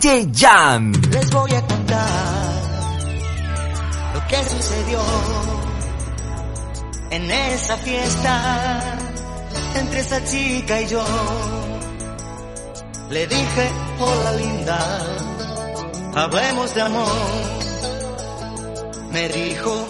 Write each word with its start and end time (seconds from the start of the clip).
DJ 0.00 0.46
Les 1.10 1.30
voy 1.30 1.52
a 1.52 1.60
contar 1.60 2.08
lo 4.14 4.26
que 4.28 4.36
sucedió 4.44 4.98
en 7.10 7.30
esa 7.30 7.76
fiesta 7.76 8.80
entre 9.74 10.00
esa 10.00 10.24
chica 10.24 10.80
y 10.80 10.86
yo. 10.86 11.04
Le 13.10 13.26
dije, 13.26 13.70
hola 13.98 14.32
linda, 14.32 14.98
hablemos 16.14 16.74
de 16.74 16.80
amor. 16.80 17.12
Me 19.12 19.28
dijo, 19.28 19.86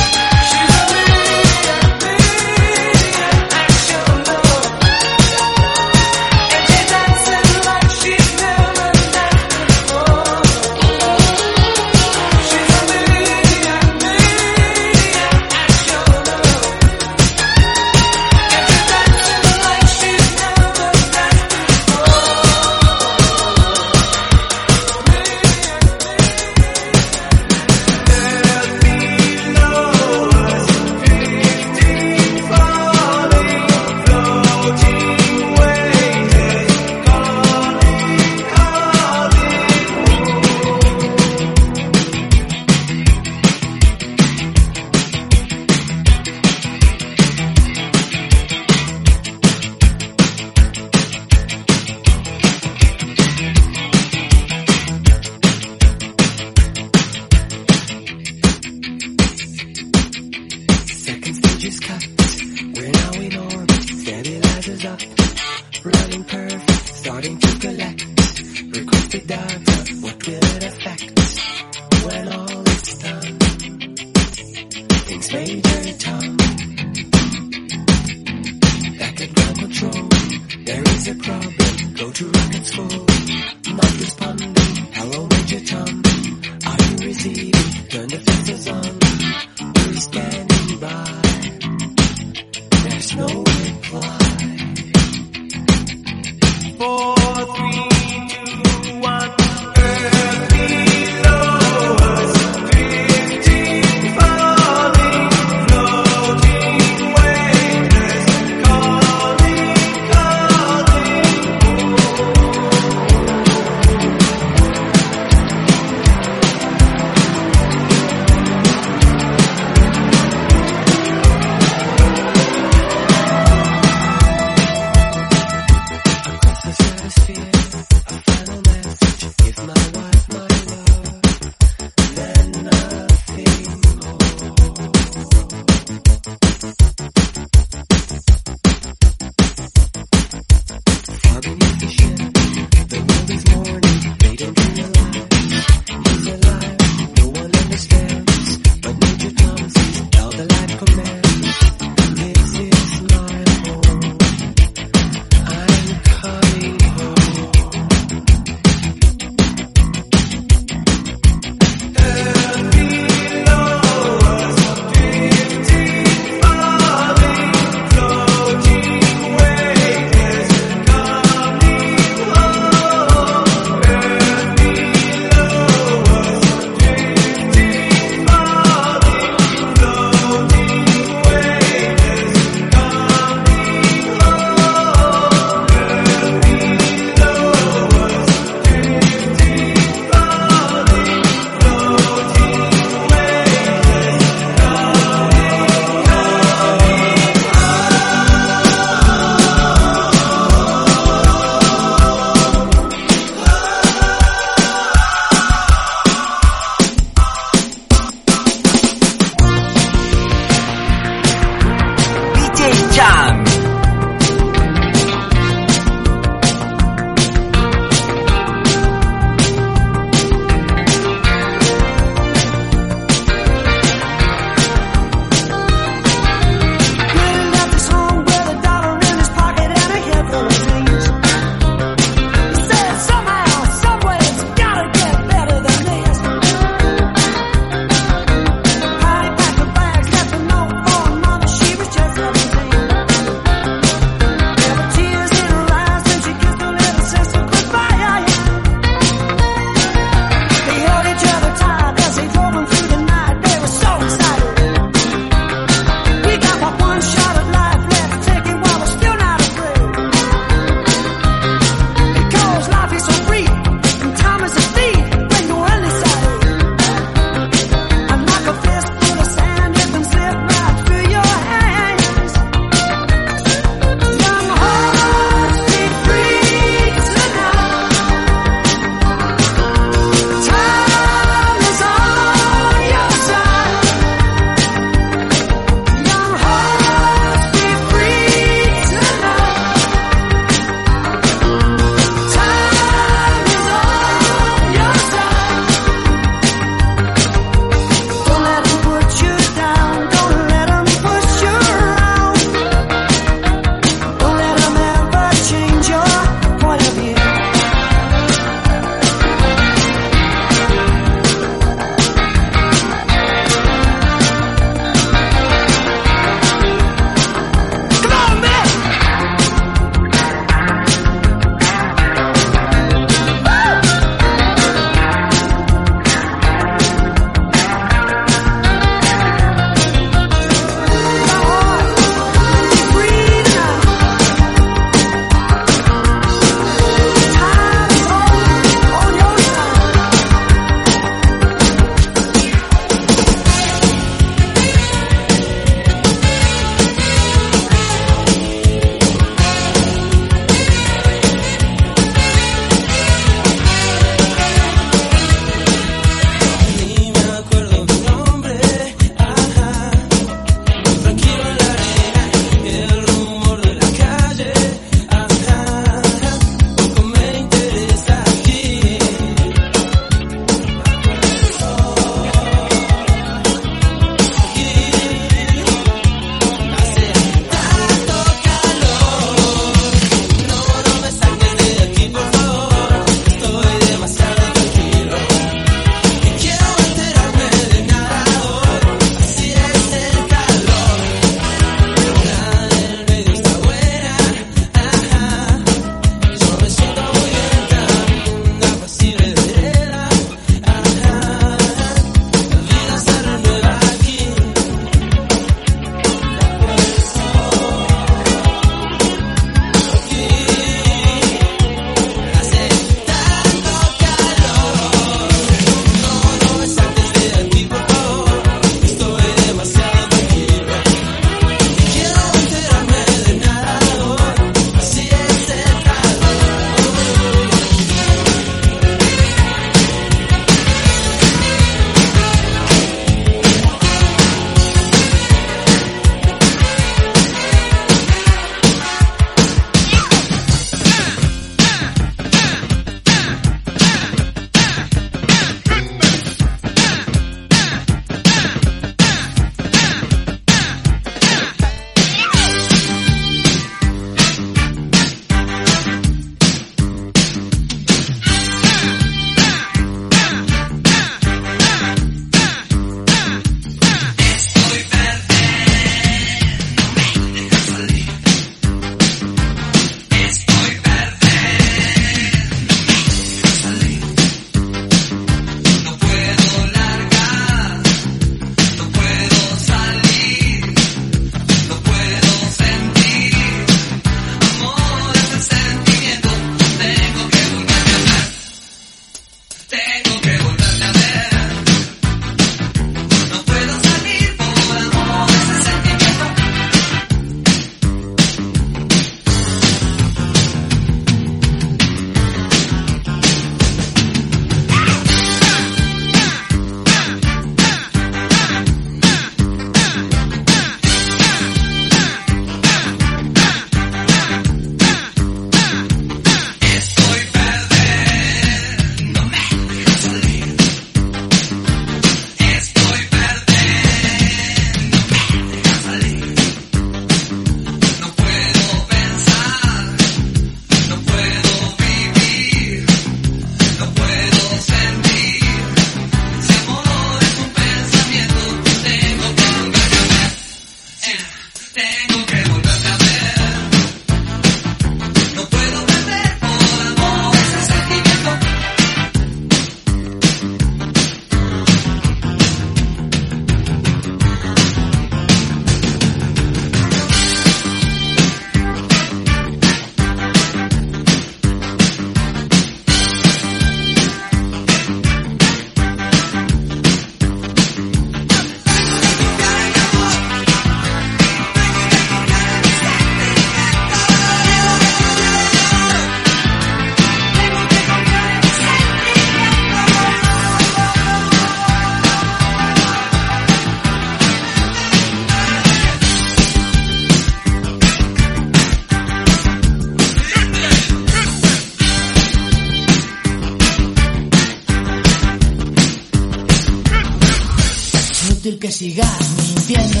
que 598.54 598.70
sigas 598.70 599.28
mintiendo. 599.36 600.00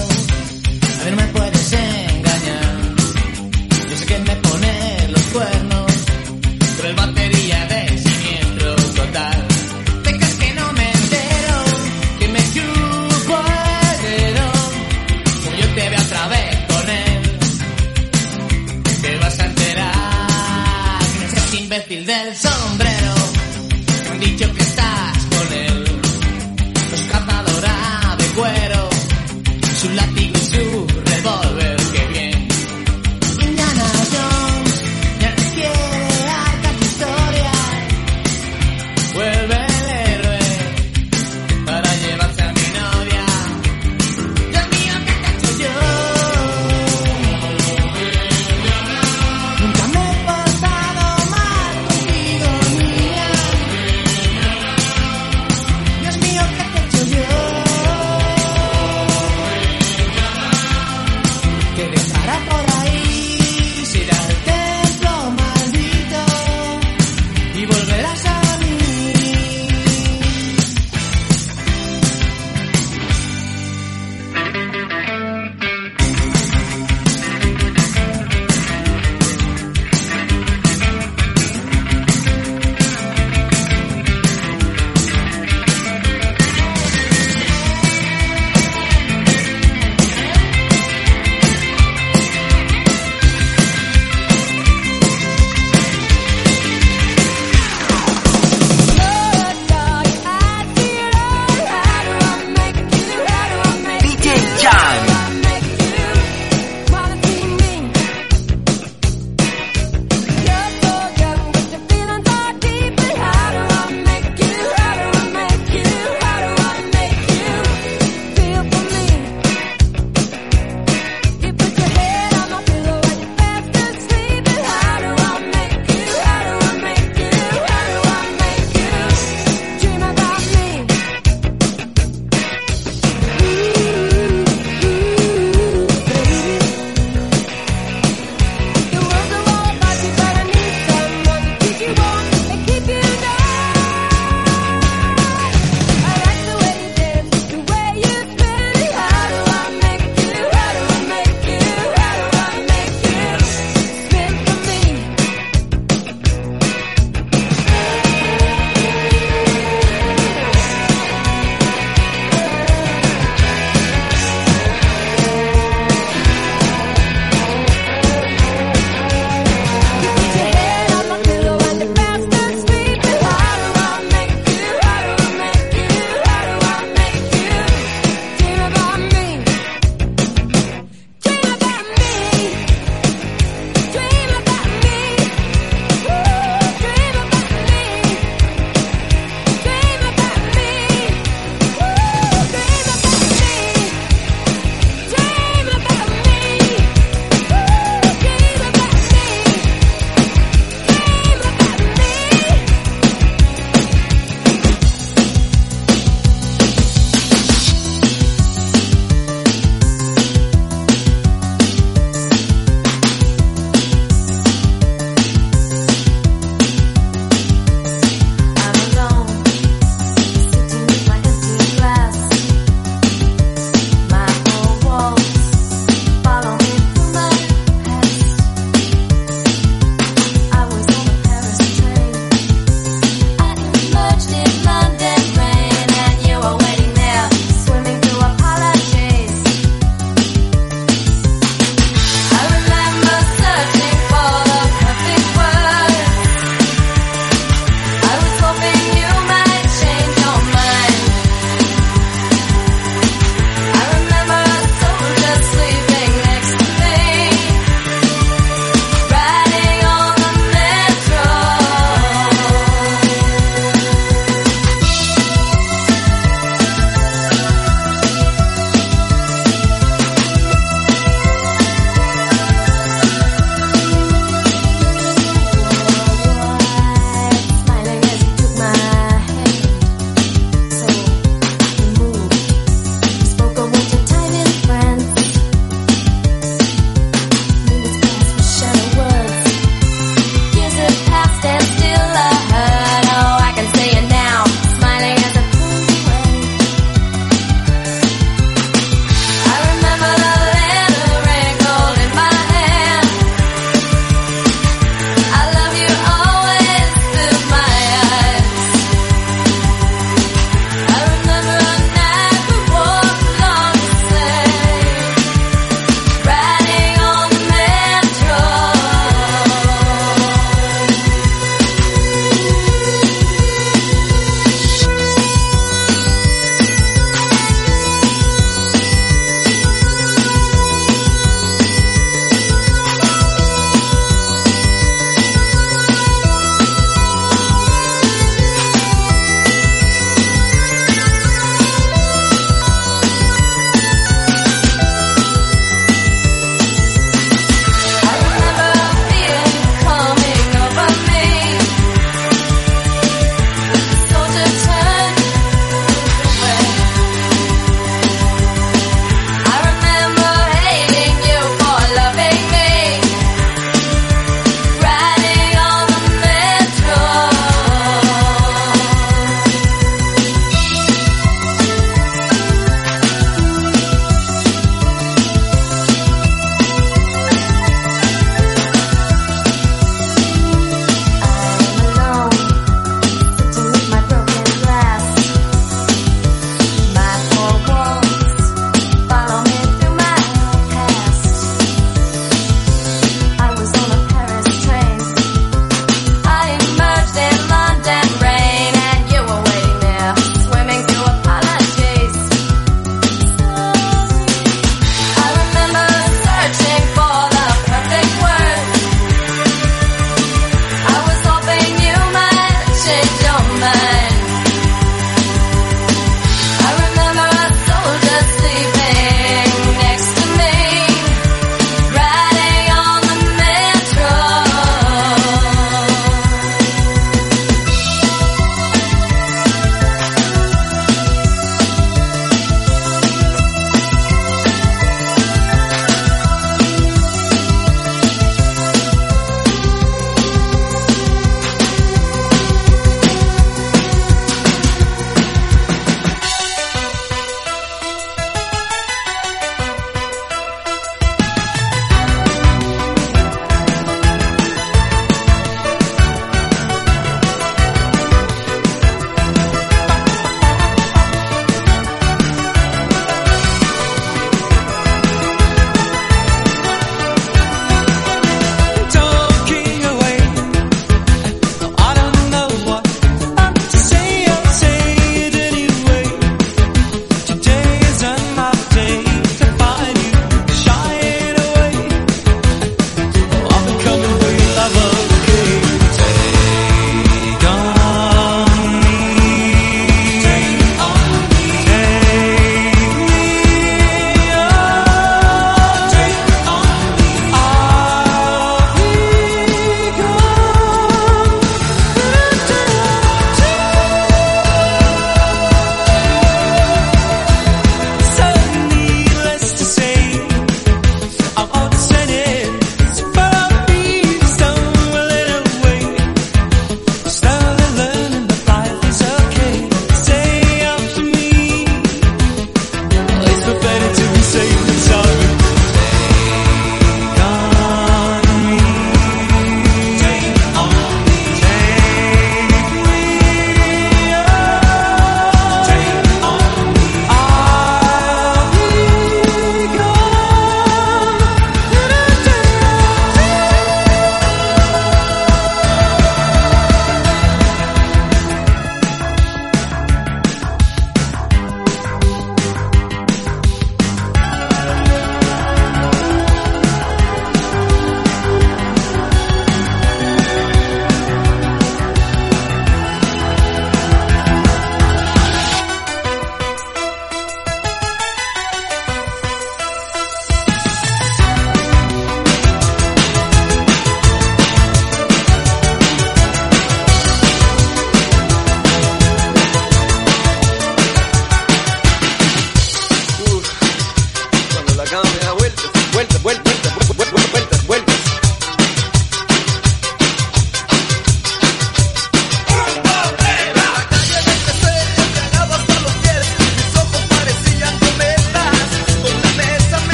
A 1.00 1.04
ver, 1.04 1.16
me 1.16 1.26
puedes 1.28 1.72
engañar. 1.72 1.95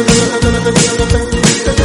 I'm. 0.00 1.77